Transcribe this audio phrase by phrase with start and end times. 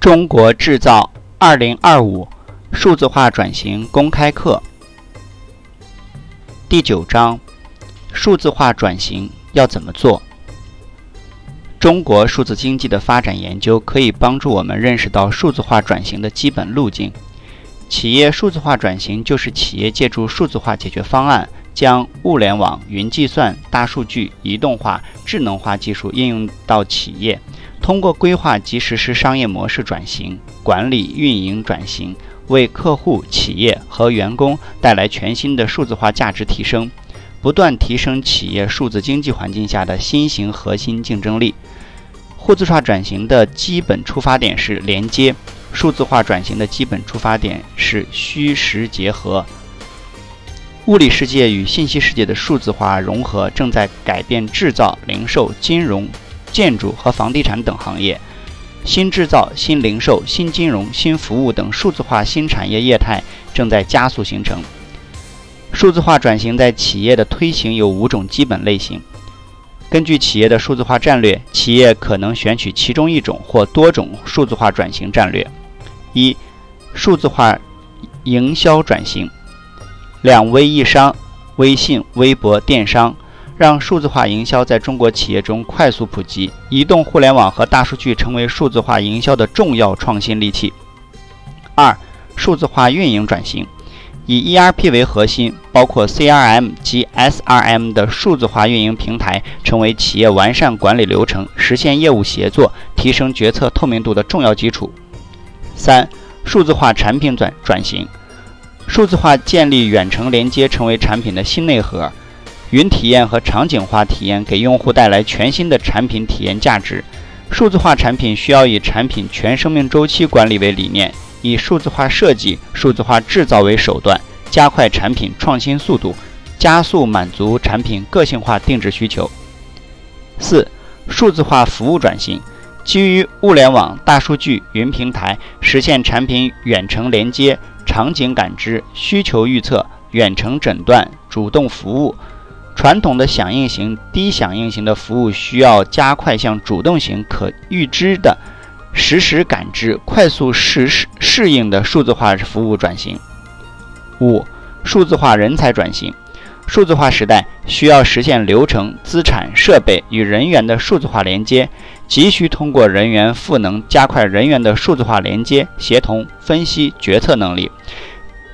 [0.00, 2.26] 中国制造二零二五
[2.72, 4.62] 数字化转型公开课
[6.70, 7.38] 第九章：
[8.10, 10.22] 数字化转型要怎么做？
[11.78, 17.12] 中国数字经济的发展研究可以帮助我们认识到数字化转型的基本路径。
[17.90, 27.38] 企业数字化转型就是企业借助数字化解决方案，将物联网、云计算、大数据、移动化、智能化技术应用到企业。
[27.82, 32.14] 通过规划及实施商业模式转型、管理运营转型，
[32.46, 36.90] 为客户、企业和员工带来全新的数字化价值提升，
[37.40, 41.54] 不断提升企业数字经济环境下的新型核心竞争力。
[42.46, 45.34] 数字化转型的基本出发点是连接，
[45.72, 49.44] 数字化转型的基本出发点是虚实结合。
[50.86, 56.08] 物理世界与信息世界的数字化融合正在改变制造、零售、金融。
[56.52, 58.20] 建筑和房地产等行业，
[58.84, 64.62] 新制造、新零售、新金融、新服务等数字化新产业业态正在加速形成。
[65.72, 69.00] 数字化转型在企业的推行有五种基本类型。
[69.88, 75.48] 根据企业的数字化战略，企业可能选取其中一种或多种数字化转型战略：
[76.12, 76.36] 一、
[76.94, 77.58] 数字化
[78.24, 79.28] 营销转型，
[80.22, 81.14] 两微一商，
[81.56, 83.14] 微信、微博、电商。
[83.60, 90.72] 让数字化营销在中国企业中快速普及，移动互联网和大数据成为数字化营销的重要创新利器。
[91.74, 91.94] 二、
[92.36, 93.66] 数字化运营转型，
[94.24, 104.90] 以 ERP 为核心，包括 CRM 及 SRM 的数字化运营平台，成为企业完善管理流程、实现业务协作、提升决策透明度的重要基础。
[105.76, 106.08] 三、
[106.44, 108.08] 数字化产品转转型，
[108.86, 112.10] 数字化建立远程连接，成为产品的新内核。
[112.70, 117.04] 云体验和场景化体验给用户带来全新的产品体验价值。
[117.50, 121.12] 数字化产品需要以产品全生命周期管理为理念，
[121.42, 126.14] 以数字化设计、数字化制造为手段，加快产品创新速度，
[126.58, 129.28] 加速满足产品个性化定制需求。
[130.38, 130.66] 四、
[131.08, 132.40] 数字化服务转型，
[132.84, 142.14] 基于物联网、大数据、云平台，实现产品远程连接、场景感知、需求预测、远程诊断、主动服务。
[142.80, 148.38] 传统的响应型、低响应型的服务需要加快向主动型、可预知的、
[148.94, 153.18] 实时感知、快速适适适应的数字化服务转型。
[154.22, 154.46] 五、
[154.82, 156.14] 数字化人才转型。
[156.66, 161.68] 数字化时代需要实现流程、资产、设备与人员的数字化连接，
[162.08, 167.70] 急需通过人员赋能，加快人员的数字化连接、协同、分析、决策能力，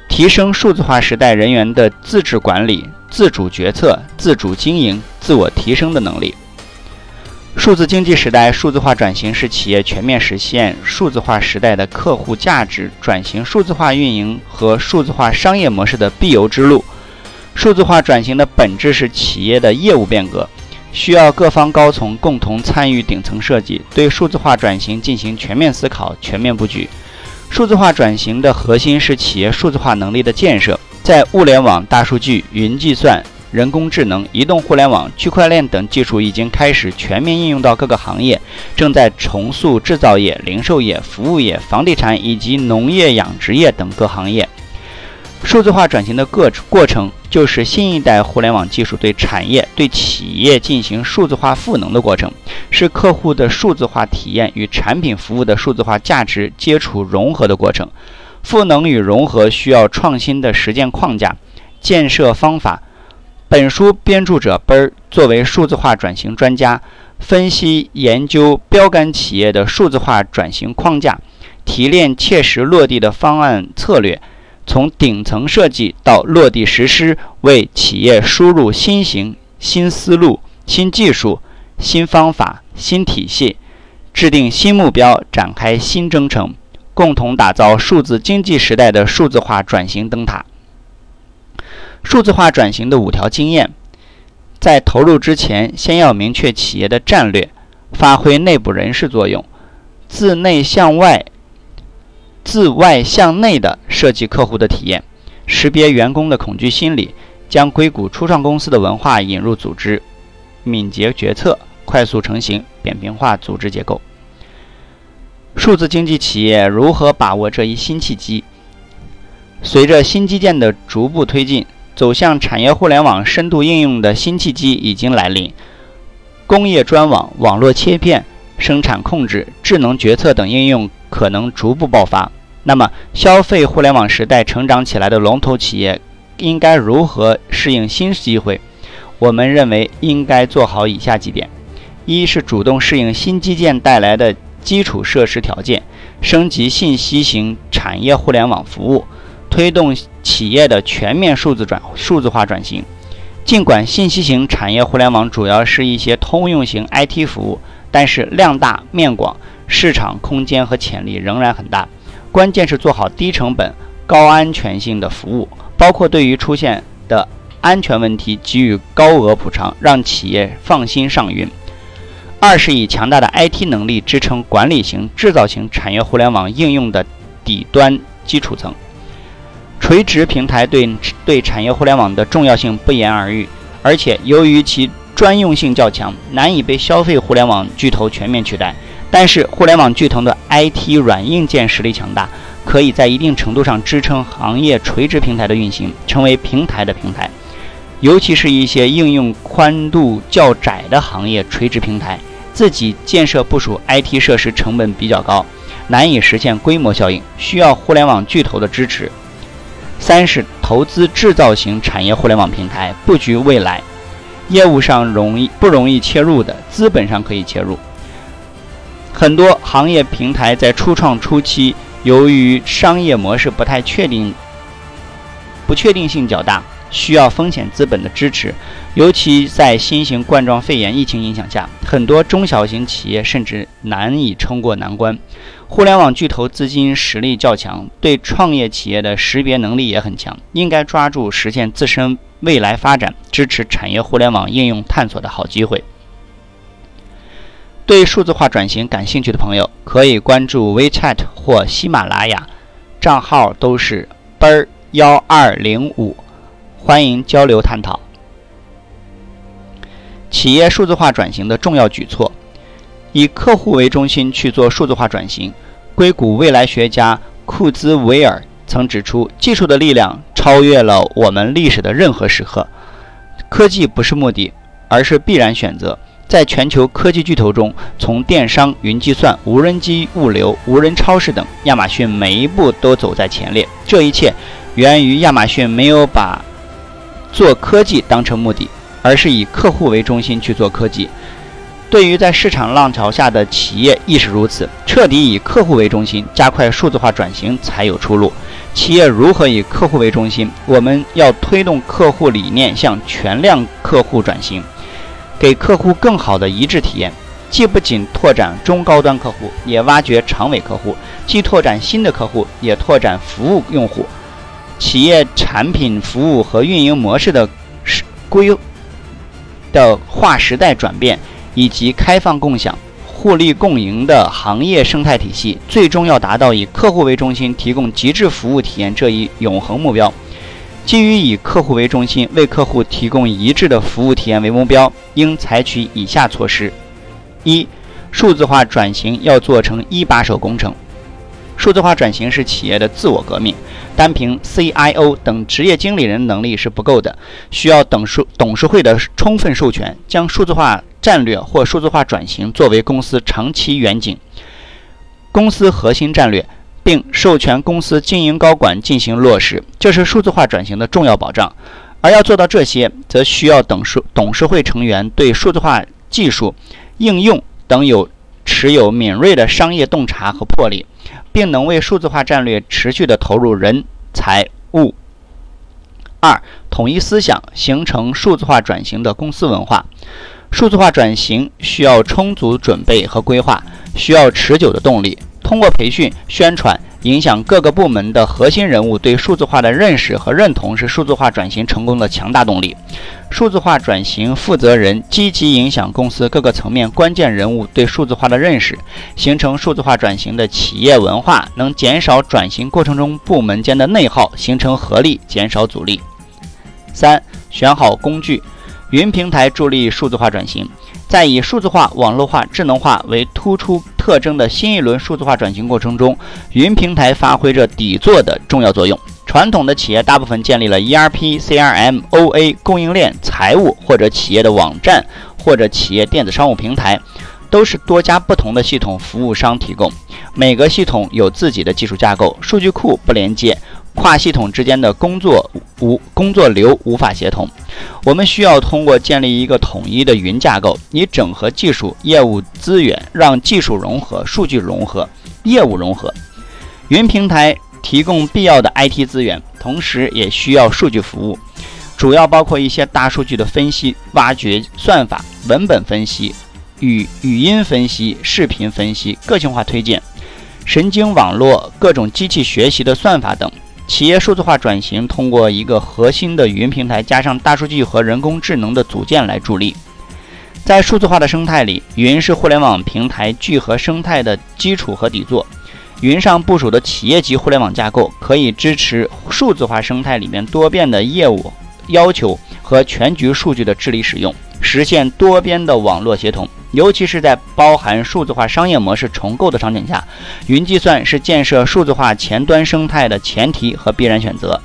[0.08, 2.90] 提升数字化时代人员的自治管理。
[3.10, 6.34] 自主决策、自主经营、自我提升的能力。
[7.56, 16.84] 数字经济时代数字化转型是企业全面实现数字化时代的客户价值转型、数字化运营和数字化商业模式的必由之路。
[17.54, 20.46] 数字化转型的本质是企业的业务变革，
[20.92, 26.86] 需要各方高层共同参与顶层设计，对数字化转型进行全面思考、全面布局。
[27.48, 30.78] 数字化转型的核心是企业数字化能力的建设。
[31.06, 33.22] 在物联网、大数据、云计算、
[33.52, 38.40] 人工智能、移动互联网、区块链等技术已经开始全面应用到各个行业，
[38.74, 44.48] 正在重塑制造业、零售业、服务业、房地产以及农业养殖业等各行业。
[45.44, 52.28] 数字化转型的过过程，就是新一代互联网技术对产业、对企业进行数字化赋能的过程，
[52.68, 57.88] 是客户的数字化体验与产品服务的数字化价值接触融合的过程。
[58.46, 61.34] 赋能与融合需要创新的实践框架、
[61.80, 62.80] 建设方法。
[63.48, 66.80] 本书编著者奔儿作为数字化转型专家，
[67.18, 71.18] 分析研究标杆企业的数字化转型框架，
[71.64, 74.22] 提炼切实落地的方案策略，
[74.64, 81.40] 从顶层设计到落地实施，为企业输入新型、新思路、新技术、
[81.80, 83.56] 新方法、新体系，
[84.14, 86.54] 制定新目标，展开新征程。
[86.96, 90.46] 共同打造数字经济时代的数字化转型灯塔。
[92.02, 93.70] 数字化转型的五条经验：
[94.58, 97.50] 在投入之前，先要明确企业的战略，
[97.92, 99.44] 发挥内部人士作用，
[100.08, 101.26] 自内向外、
[102.42, 105.04] 自外向内的设计客户的体验，
[105.44, 107.14] 识别员工的恐惧心理，
[107.50, 110.00] 将硅谷初创公司的文化引入组织，
[110.64, 114.00] 敏捷决策，快速成型，扁平化组织结构。
[115.56, 118.44] 数字经济企业如何把握这一新契机？
[119.62, 121.66] 随着新基建的逐步推进，
[121.96, 125.52] 走向产业互联网深度应用的新契机已经来临。
[126.46, 128.24] 工业专网、网络切片、
[128.58, 132.30] 生产控制、智能决策等应用可能逐步爆发。
[132.62, 136.00] 那么，消费互联网时代成长起来的龙头企业
[136.36, 138.60] 应该如何适应新机会？
[139.18, 141.48] 我们认为应该做好以下几点：
[142.04, 144.36] 一是主动适应新基建带来的
[144.66, 145.80] 基础设施条件，
[146.20, 149.04] 升级信息型产业互联网服务，
[149.48, 152.82] 推动企业的全面数字转数字化转型。
[153.44, 157.60] 尽管信息型产业互联网主要是一些通用型 IT 服务，
[157.92, 159.36] 但是量大面广，
[159.68, 161.88] 市场空间和潜力仍然很大。
[162.32, 163.72] 关键是做好低成本、
[164.04, 165.48] 高安全性的服务，
[165.78, 167.28] 包括对于出现的
[167.60, 171.48] 安全问题给予高额补偿，让企业放心上云。
[172.38, 177.04] 二是以强大的 IT 能力支撑管理型、制造型产业互联网应用的
[177.44, 178.72] 底端基础层。
[179.80, 180.88] 垂直平台对
[181.24, 183.48] 对产业互联网的重要性不言而喻，
[183.82, 188.74] 而且由于其专用性较强，难以被消费互联网巨头全面取代。
[189.10, 192.28] 但是，互联网巨头的 IT 软硬件实力强大，
[192.64, 197.30] 可以在一定程度上支撑行业垂直平台的运行，成为平台的平台。
[198.00, 202.18] 尤其是一些应用宽度较窄的行业垂直平台，
[202.56, 205.44] 自己建设部署 IT 设施成本比较高，
[205.88, 209.12] 难以实现规模效应，需要互联网巨头的支持。
[209.98, 213.82] 三是投资制造型产业互联网平台，布局未来，
[214.48, 217.78] 业务上容易不容易切入的，资本上可以切入。
[219.12, 224.34] 很多行业平台在初创初期，由于商业模式不太确定，
[225.66, 226.62] 不确定性较大，
[226.96, 228.54] 需要风险资本的支持。
[228.94, 235.18] 尤其在新型冠状肺炎疫情影响下，很多中小型企业甚至难以撑过难关。
[235.68, 245.84] 互联网巨头资金实力较强，对创业企业的识别能力也很强，应该抓住实现自身未来发展、支持产业互联网应用探索的好机会。
[247.84, 252.46] 对数字化转型感兴趣的朋友，可以关注 WeChat 或喜马拉雅，
[253.00, 254.08] 账号都是
[254.38, 256.16] 奔儿幺二零五，
[256.86, 257.98] 欢迎交流探讨。
[260.30, 262.30] 企业数字化转型的重要举措，
[263.10, 265.52] 以客户为中心去做数字化转型。
[265.96, 272.64] 硅谷未来学家库兹韦尔曾指出，技术的力量超越了我们历史的任何时刻。
[273.48, 274.52] 科技不是目的，
[274.86, 275.98] 而是必然选择。
[276.28, 283.66] 在全球科技巨头中，从电商、云计算、无人机物流、无人超市等，亚马逊每一步都走在前列。
[283.84, 284.32] 这一切
[284.76, 286.40] 源于亚马逊没有把
[287.36, 288.66] 做科技当成目的，
[289.02, 291.06] 而是以客户为中心去做科技。
[291.90, 298.32] 对于在市场浪潮下的企业亦是如此，彻底以客户为中心，加快数字化转型才有出路。
[298.72, 300.50] 企业如何以客户为中心？
[300.64, 304.62] 我们要推动客户理念向全量客户转型。
[305.38, 307.12] 给客户更好的一致体验，
[307.50, 310.96] 既不仅拓展中高端客户，也挖掘长尾客户；
[311.26, 314.06] 既拓展新的客户，也拓展服务用户。
[314.78, 317.48] 企业产品、服务和运营模式的
[318.28, 318.56] 规
[319.72, 321.18] 的划时代转变，
[321.54, 330.12] 以及开放共享、互利共赢的行业生态体系，最终要达到以客户为中心，提供极致服务体验这一永恒目标。
[330.84, 336.72] 基于以客户为中心，为客户提供一致的服务体验为目标，应采取以下措施：
[337.42, 337.66] 一、
[338.12, 340.72] 数字化转型要做成一把手工程。
[341.66, 343.52] 数字化转型是企业的自我革命，
[343.96, 347.18] 单凭 CIO 等职业经理人能力是不够的，
[347.50, 354.16] 需要董事董事会的充分授权，将数字化战略或数字化转型作为公司长期远景、
[355.32, 356.46] 公司核心战略。
[356.84, 361.52] 并授权公司经营高管进行落实，这是数字化转型的重要保障。
[362.00, 366.54] 而要做到这些，则需要董事董事会成员对数字化技术
[366.98, 368.08] 应用等有
[368.44, 370.86] 持有敏锐的商业洞察和魄力，
[371.36, 374.94] 并能为数字化战略持续的投入人财物。
[376.18, 376.40] 二、
[376.70, 379.84] 统一思想，形成数字化转型的公司文化。
[380.50, 383.62] 数字化转型需要充足准备和规划，
[383.94, 385.18] 需要持久的动力。
[385.42, 392.76] 通过培训、宣传，影响各个部门的核心人物对数字化的认识和认同，是数字化转型成功的强大动力。
[393.30, 398.76] 数字化转型负责人积极影响公司各个层面关键人物对数字化的认识，
[399.14, 406.00] 形成数字化转型的企业文化，能减少转型过程中部门间的内耗，形成合力，减少阻力。
[406.92, 408.42] 三、选好工具，
[408.90, 410.68] 云平台助力数字化转型。
[411.06, 416.16] 在以数字化、网络化、智能化为突出特征的新一轮数字化转型过程中，
[416.52, 418.96] 云平台发挥着底座的重要作用。
[419.26, 425.04] 传统的企业大部分建立了 ERP、CRM、OA、供应链、财务或者企业的网站
[425.42, 427.00] 或者企业电子商务平台，
[427.50, 429.90] 都是多家不同的系统服务商提供，
[430.34, 433.58] 每个系统有自己的技术架构，数据库不连接，
[433.96, 435.50] 跨系统之间的工作
[435.80, 437.48] 无工作流无法协同。
[438.04, 445.08] 我们需要通过建立一个统一的云架构，以整合技术、业务资源，让技术融合、数据融合、
[445.42, 446.14] 业务融合。
[446.88, 451.38] 云平台提供必要的 IT 资源，同时也需要数据服务，
[451.96, 456.32] 主要包括一些大数据的分析、挖掘、算法、文本分析。
[456.80, 460.02] 语语音分析、视频分析、个性化推荐、
[460.66, 463.50] 神经网络、各种机器学习的算法等。
[463.86, 469.74] 企业数字化转型通过一个核心的云平台，加上大数据和人工智能的组件来助力。
[470.64, 475.46] 在数字化的生态里，云是互联网平台聚合生态的基础和底座。
[476.00, 481.52] 云上部署的企业级互联网架构，可以支持数字化生态里面多变的业务
[481.88, 486.48] 要求和全局数据的治理使用，实现多边的网络协同。
[486.72, 490.04] 尤其是在包含数字化商业模式重构的场景下，
[490.46, 494.60] 云计算是建设数字化前端生态的前提和必然选择。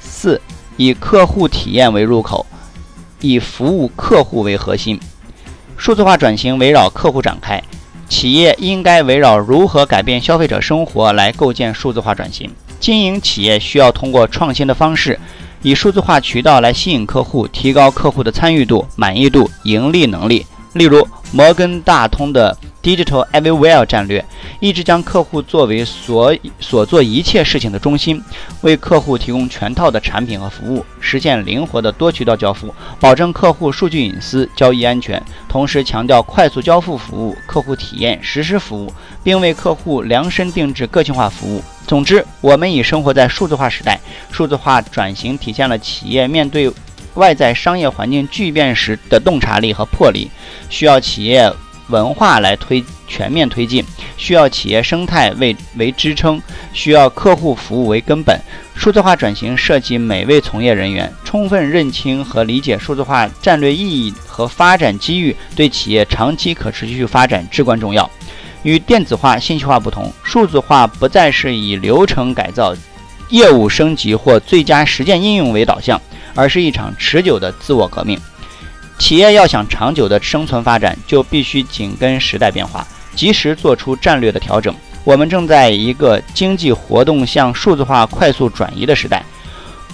[0.00, 0.40] 四、
[0.76, 2.44] 以客户体验为入口，
[3.20, 4.98] 以服务客户为核心。
[5.76, 7.62] 数字化转型围绕客户展开，
[8.08, 12.50] 企业应该围绕如何改变消费者生活来构建数字化转型。
[12.82, 15.18] 经营企业需要通过创新的方式。
[15.62, 20.44] 以数字化渠道来吸引客户，提高客户的参与度、满意度、盈利能力。
[20.72, 24.24] 例如，摩根大通的 Digital Everywhere 战略，
[24.58, 28.20] 一直将客户作为所所做一切事情的中心，
[28.62, 41.62] 为客户提供全套的产品和服务，实现灵活的多渠道交付，保证客户数据隐私、交易安全，同时强调快速交付服务、客户体验、实时服务，并为客户量身定制个性化服务。
[41.86, 44.00] 总之，我们已生活在数字化时代。
[44.32, 46.72] 数字化转型体现了企业面对
[47.14, 50.30] 外在商业环境巨变时的洞察力和魄力，
[50.68, 51.52] 需要企业
[51.92, 53.84] 文化来推全面推进，
[54.16, 56.40] 需要企业生态为为支撑，
[56.72, 58.40] 需要客户服务为根本。
[58.74, 68.10] 数字化转型涉及每位从业人员充分认清和理解数字化战略意义和发展机遇，对企业长期可持续发展至关重要。
[68.62, 72.74] 与电子化、信息化不同，数字化不再是以流程改造、
[73.28, 76.00] 业务升级或最佳实践应用为导向，
[76.34, 78.18] 而是一场持久的自我革命。
[79.02, 84.72] 企业要想长久的生存发展，就必须紧跟时代变化，及时做出战略的调整。
[85.02, 89.24] 我们正在一个经济活动向数字化快速转移的时代，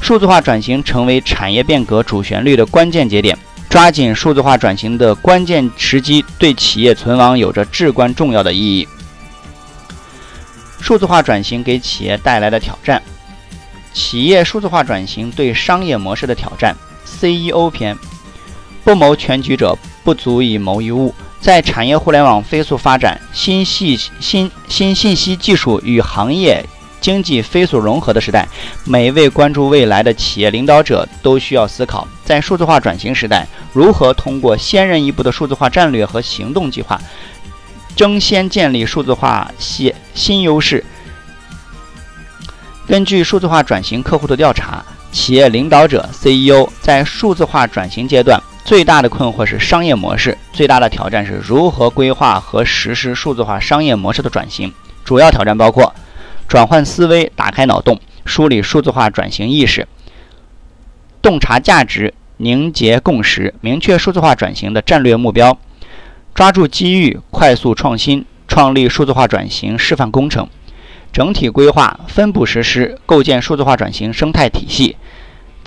[0.03, 3.37] 数字化转型成为产业变革主旋律的关键节点。
[3.71, 8.87] 抓紧数字化转型的关键时机，对企业存亡有着至关重要的意义。
[10.83, 13.03] 数字化转型给企业带来的挑战：
[13.95, 16.77] 企业数字化转型对商业模式的挑战。
[17.07, 17.97] CEO 篇：
[18.89, 21.15] 不谋全局者，不足以谋一物。
[21.43, 26.65] 在产业互联网飞速发展、新系新新信息技术与行业。
[26.99, 28.49] 经济飞速融合的时代，
[28.87, 36.99] 每一位关注未来的企业领导者都需要思考，在数字化转型时代，如何通过先人一步的数字化战略和行动计划，
[37.95, 40.83] 争先建立数字化新新优势。
[42.87, 54.71] 根据数字化转型客户的调查，企业领导者 CEO 在数字化转型阶段最大的困惑是商业模式，最大的挑战是如何规划和实施数字化商业模式的转型。
[55.07, 55.95] 主要挑战包括。
[56.47, 59.89] 转换思维，打开脑洞，梳理数字化转型意识，
[61.23, 65.59] 洞察价值，凝结共识，明确数字化转型的战略目标，
[66.35, 70.47] 抓住机遇，快速创新，创立数字化转型示范工程，
[71.11, 74.97] 整体规划，分步实施，构建数字化转型生态体系，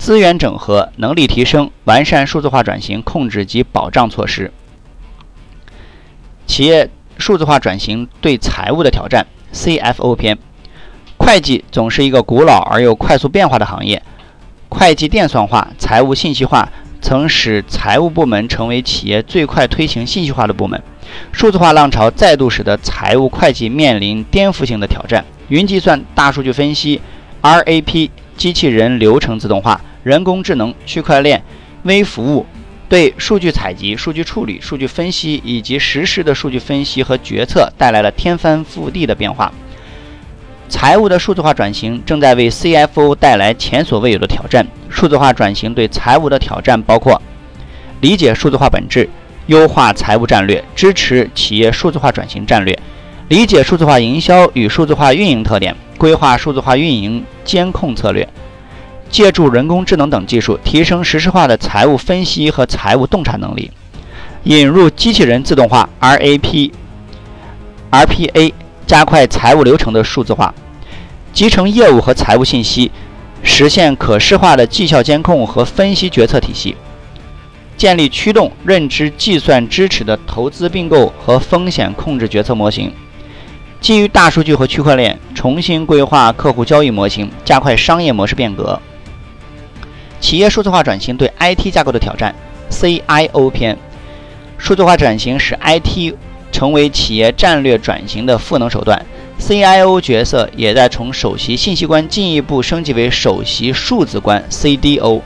[0.02, 4.52] 资源整合，能力提升，完善数字化转型控制及保障措施。
[6.44, 10.36] 企业数字化转型对财务的挑战，CFO 篇。
[11.18, 14.02] 会计总是一个古老而又快速变化的行业。
[14.70, 16.68] 会计电算化、财务信息化
[17.00, 20.82] 曾使财务部门成为企业最快推行信息化的部门。
[21.30, 25.24] 数字化浪潮再度使得财务会计面临颠覆性的挑战。
[25.46, 27.00] 云计算、大数据分析、
[27.40, 31.42] RAP、机器人流程自动化、人工智能、区块链、
[31.84, 32.46] 微服务，
[32.88, 39.52] 对数据采集、数据处理、数据分析以及实时的数据分析和决策带来了天翻覆地的变化。
[40.68, 44.66] 财务的数字化转型正在为 CFO 带来前所未有的挑战。
[44.88, 47.20] 数字化转型对财务的挑战包括：
[48.00, 49.08] 理解数字化本质，
[49.46, 52.74] 优化财务战略，支持企业数字化转型战略；
[53.28, 58.26] 理解数字化营销与数字化运营特点，规划数字化运营监控策略；
[59.12, 63.70] 借助人工智能等技术，提升实时化的财务分析和财务洞察能力；
[64.44, 66.72] 引入机器人自动化 （RAP）、
[67.90, 68.52] RPA，
[68.86, 70.54] 加快财务流程的数字化，
[71.30, 72.90] 集成业务和财务信息，
[73.42, 76.74] 实现可视化的绩效监控和分析决策体系。
[77.76, 82.90] 建立驱动认知计算支持的投资并购和风险控制决策模型。
[83.80, 88.80] 基于大数据和区块链，重新规划客户交易模型，加快商业模式变革。
[90.22, 92.32] 企业数字化转型对 IT 架构的挑战
[92.70, 93.76] ，CIO 篇。
[94.56, 96.14] 数字化转型使 IT
[96.52, 99.04] 成为企业战略转型的赋能手段
[99.40, 105.22] ，CIO 角色也在从首席信息官进一步升级为首席数字官 （CDO）。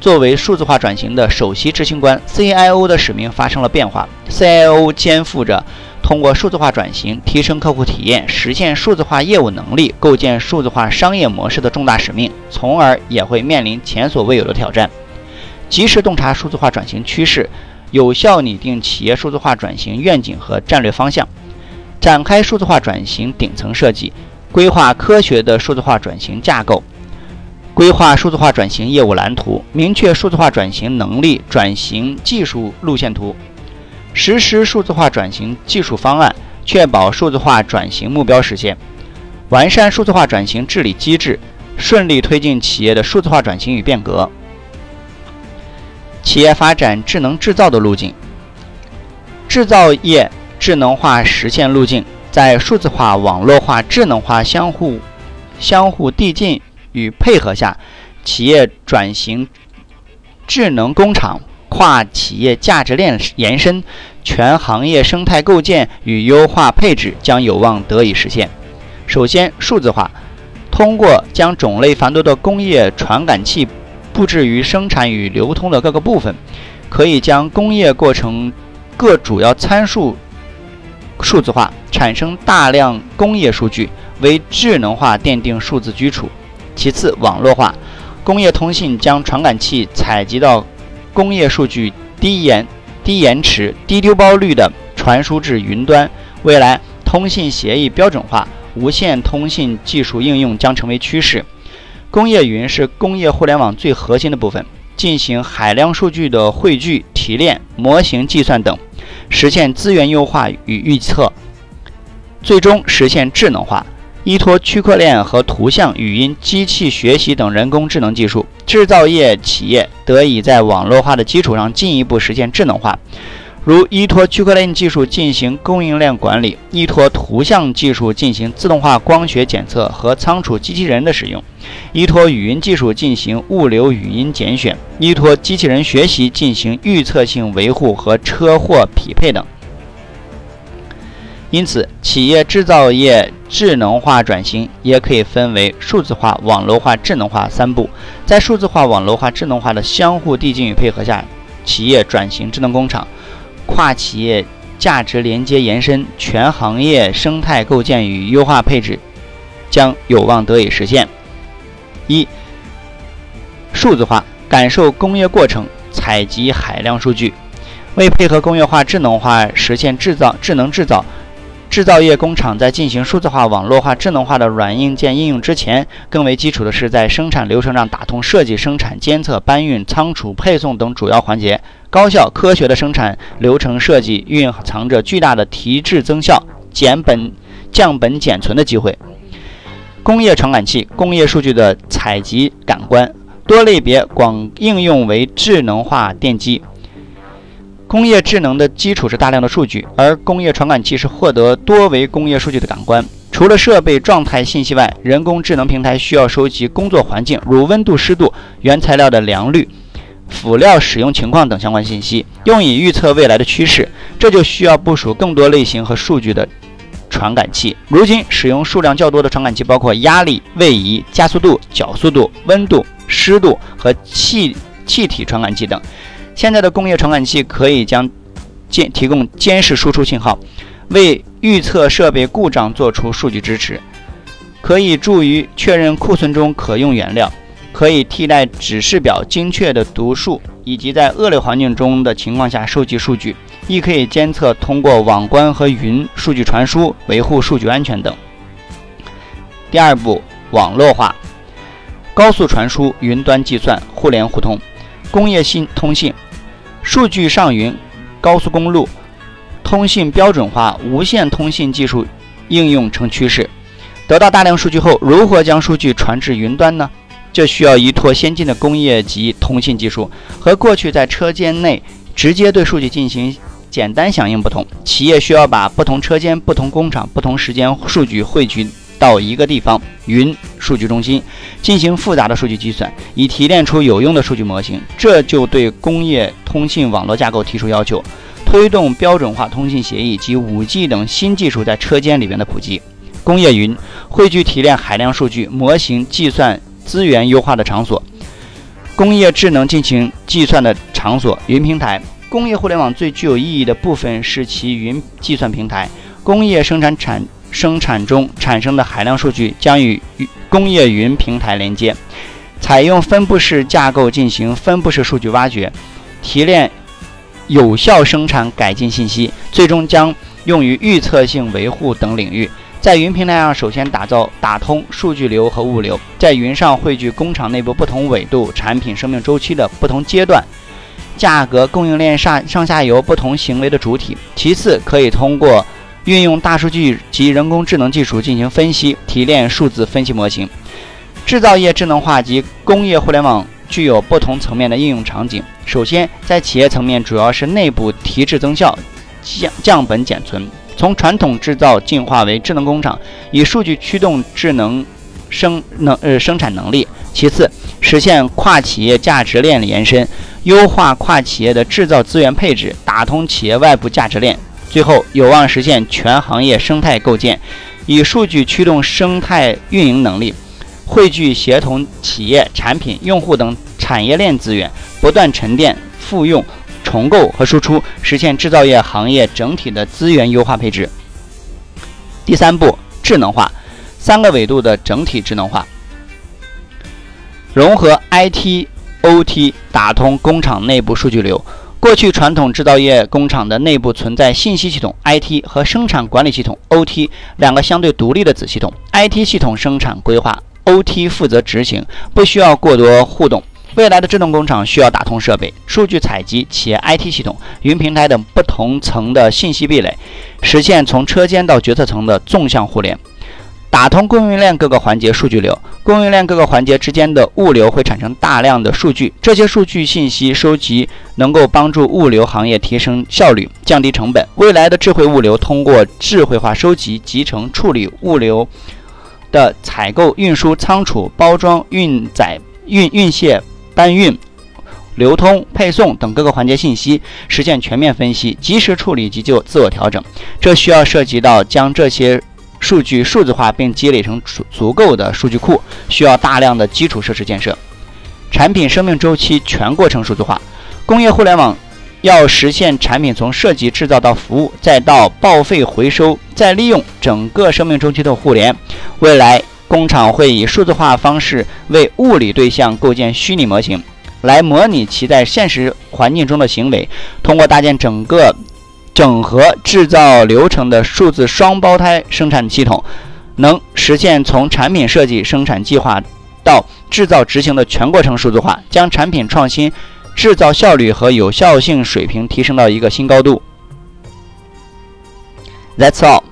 [0.00, 4.08] 作为数字化转型的首席执行官，CIO 的使命发生了变化。
[4.28, 5.64] CIO 肩负着
[6.10, 14.90] 通过数字化转型提升客户体验、实现数字化业务能力、构建数字化商业模式的重大使命，从而也会面临前所未有的挑战：
[15.68, 17.48] 及时洞察数字化转型趋势。
[17.92, 21.28] 有效拟定企业数字化转型愿景和战略方向，
[22.00, 24.12] 展开数字化转型顶层设计，
[24.50, 26.82] 规划科学的数字化转型架构，
[27.72, 33.36] 规划数字化转型业务蓝图，明确数字化转型能力转型技术路线图，
[34.12, 38.76] 实施数字化转型技术方案，确保数字化转型目标实现，
[39.48, 41.38] 完善数字化转型治理机制，
[41.76, 44.30] 顺利推进企业的数字化转型与变革。
[46.22, 48.12] 企业发展智能制造的路径，
[49.48, 55.00] 制造业智能化实现路径，在数字化、网络化、智能化相互
[55.58, 56.60] 相互递进
[56.92, 57.76] 与配合下，
[58.22, 59.48] 企业转型
[60.46, 63.82] 智能工厂、跨企业价值链延伸、
[64.22, 68.50] 全行业生态构建与优化配置将有望得以实现。
[69.06, 70.10] 首先，数字化，
[70.70, 73.66] 通过将种类繁多的工业传感器。
[74.12, 76.34] 布置于生产与流通的各个部分，
[76.88, 78.52] 可以将工业过程
[78.96, 80.16] 各主要参数
[81.22, 83.88] 数字化，产生大量工业数据，
[84.20, 86.28] 为智能化奠定数字基础。
[86.74, 87.72] 其次，网络化，
[88.24, 90.66] 工业通信将传感器采集到
[91.12, 92.66] 工业数据低延、
[93.02, 96.10] 低延迟、低丢包率的传输至云端。
[96.42, 101.44] 未来，通信协议标准化、无线通信技术应用将成为趋势。
[102.10, 104.64] 工业云是工业互联网最核心的部分，
[104.96, 108.76] 进行海量数据的汇聚、提炼、模型计算等，
[109.28, 111.32] 实现资源优化与预测，
[112.42, 113.84] 最终实现智能化。
[114.24, 122.98] 依托区块链和图像、语音、机器学习等人工智能技术，制造业企业得以在网络化的基础上进一步实现智能化。
[123.62, 131.42] 如依托区块链技术进行供应链管理，依托图像技术进行自动化光学检测和仓储机器人的使用，
[131.92, 139.44] 依托语音技术进行物流语音拣选，依托机器人学习进行预测性维护和车祸匹配等。
[141.50, 147.90] 因此，企业制造业智能化转型也可以分为数字化、网络化、智能化三步。
[148.24, 151.24] 在数字化、网络化、智能化的相互递进与配合下，
[151.64, 153.04] 企业转型智能工厂。
[153.66, 154.44] 跨企业
[154.78, 158.98] 价值连接延伸，全行业生态构建与优化配置
[159.68, 161.08] 将有望得以实现。
[162.06, 162.28] 一、
[163.72, 167.32] 数字化，感受工业过程，采集海量数据，
[167.96, 171.04] 为配合工业化、智能化，实现制造智能制造。
[171.70, 181.60] 制造业工厂在进行数字化、网络化、智能化的软硬件应用之前，更为基础的是在生产流程上打通设计、生产、监测、搬运、仓储、配送等主要环节。
[181.88, 187.32] 高效科学的生产流程设计蕴藏着巨大的提质增效、减本
[187.70, 188.98] 降本减存的机会。
[190.02, 193.14] 工业传感器、工业数据的采集感官，
[193.46, 196.60] 多类别广应用为智能化电机。
[197.90, 203.04] 工业智能的基础是大量的数据，而工业传感器是获得多维工业数据的感官。
[203.32, 209.68] 除了设备状态信息外，人工智能平台需要收集工作环境，如温度、湿度、原材料的良率、
[210.28, 213.88] 辅料使用情况等相关信息，用以预测未来的趋势。
[214.20, 216.46] 这就需要部署更多类型和数据的
[217.08, 217.76] 传感器。
[217.88, 225.82] 如今，使用数量较多的传感器包括压力、位移、加速度、角速度、温度、湿度和气气体传感器等。
[226.40, 228.08] 现在的工业传感器可以将
[228.70, 230.38] 监提供监视输出信号，
[230.88, 233.78] 为预测设备故障做出数据支持，
[234.62, 237.30] 可以助于确认库存中可用原料，
[237.74, 243.36] 可以替代指示表精确的读数，以及在恶劣环境中的情况下收集数据，
[243.68, 248.16] 亦可以监测通过网关和云数据传输，维护数据安全等。
[249.70, 250.22] 第二步，
[250.52, 251.14] 网络化，
[252.14, 254.58] 高速传输、云端计算、互联互通、
[255.10, 256.14] 工业信通信。
[256.82, 257.74] 数据上云，
[258.20, 258.88] 高速公路、
[259.62, 262.06] 通信标准化、无线通信技术
[262.48, 263.48] 应用成趋势。
[264.08, 266.90] 得到大量数据后，如何将数据传至云端呢？
[267.32, 271.80] 这需要依托先进的工业级通信技术，和过去在车间内
[272.16, 273.36] 直接对数据进行
[273.70, 274.66] 简单响应不同。
[274.84, 278.68] 企业需要把不同车间、不同工厂、不同时间数据汇聚
[279.00, 281.20] 到一个地方——云数据中心，
[281.60, 284.80] 进行复杂的数据计算，以提炼出有用的数据模型。
[284.96, 288.00] 这就对工业通信网络架构提出要求，
[288.46, 292.80] 推动标准化通信协议及 5G 等新技术在车间里面的普及。
[293.24, 293.76] 工业云
[294.08, 296.60] 汇聚提炼海量数据模型计算。
[296.82, 298.02] 资源优化的场所，
[298.96, 302.02] 工业智能进行计算的场所，云平台。
[302.28, 305.88] 工业互联网最具有意义的部分是其云计算平台。
[306.24, 310.00] 工业生产产生产中产生的海量数据将与
[310.48, 311.94] 工业云平台连接，
[312.60, 315.72] 采用分布式架构进行分布式数据挖掘、
[316.22, 316.70] 提炼，
[317.46, 322.48] 有效生产改进信息，最终将用于预测性维护等领域。
[322.80, 330.42] 在云平台上，首先打造打通数据流和物流，在云上汇聚工厂内部不同纬度、产品生命周期的不同阶段、
[331.16, 334.16] 价格、供应链上上下游不同行为的主体。
[334.34, 335.64] 其次，可以通过
[336.04, 340.48] 运用大数据及人工智能技术进行分析、提炼数字分析模型。
[341.26, 345.42] 制造业智能化及工业互联网具有不同层面的应用场景。
[345.64, 348.76] 首先，在企业层面，主要是内部提质增效、
[349.22, 350.48] 降降本减存。
[350.76, 352.98] 从传统制造进化为智能工厂，
[353.30, 354.84] 以数据驱动智能
[355.28, 356.88] 生能呃生产能力。
[357.12, 357.48] 其次，
[357.80, 360.08] 实现跨企业价值链的延伸，
[360.44, 364.36] 优化跨企业的制造资源配置，打通企业外部价值链。
[364.70, 367.40] 最后，有望实现全行业生态构建，
[367.86, 370.32] 以数据驱动生态运营能力，
[370.86, 376.44] 汇聚协同企业、产品、用户等产业链资源，不断沉淀复用。
[376.82, 380.88] 重构和输出，实现制造业行业整体的资源优化配置。
[382.24, 383.50] 第三步，智能化，
[383.98, 385.64] 三个维度的整体智能化，
[387.54, 388.66] 融合 IT、
[389.02, 391.44] OT，打通工厂内部数据流。
[391.80, 403.42] 过去传统制造业工厂的内部存在信息系统 IT 和生产管理系统 OT 两个相对独立的子系统，IT 系统生产规划，OT 负责执行，不需要过多互动。
[403.76, 409.96] 未来的智能工厂需要打通设备、数据采集、企业 IT 系统、云平台等不同层的信息壁垒，
[410.42, 412.98] 实现从车间到决策层的纵向互联，
[413.70, 415.56] 打通供应链各个环节数据流。
[415.82, 424.26] 供应链各个环节之间的物流会产生大量的数据，这些数据信息收集能够帮助物流行业提升效率、降低成本。
[424.34, 428.46] 未来的智慧物流通过智慧化收集、集成、处理物流
[429.30, 433.40] 的采购、运输、仓储、包装、运载、运运卸。
[433.72, 434.18] 搬运、
[434.96, 440.02] 流通、配送等各个环节信息，实现全面分析、及时处理及就自我调整。
[440.38, 442.20] 这需要涉及到将这些
[442.60, 447.58] 数据数字化并积累成足足够的数据库，需要大量的基础设施建设。
[448.30, 450.40] 产品生命周期全过程数字化，
[450.86, 451.56] 工业互联网
[452.02, 458.54] 要实现产品从设计、制造到服务，再到报废、回收、再利用整个生命周期的互联。
[459.00, 459.42] 未来。
[459.70, 463.80] 工厂会以数字化方式为物理对象构建虚拟模型，
[464.22, 466.88] 来模拟其在现实环境中的行为。
[467.22, 468.34] 通过搭建整个
[469.00, 472.84] 整合制造流程的数字双胞胎生产系统，
[473.36, 476.02] 能实现从产品设计、生产计划
[476.44, 479.72] 到制造执行的全过程数字化，将产品创新、
[480.14, 483.40] 制造效率和有效性水平提升到一个新高度。
[485.78, 486.22] That's all.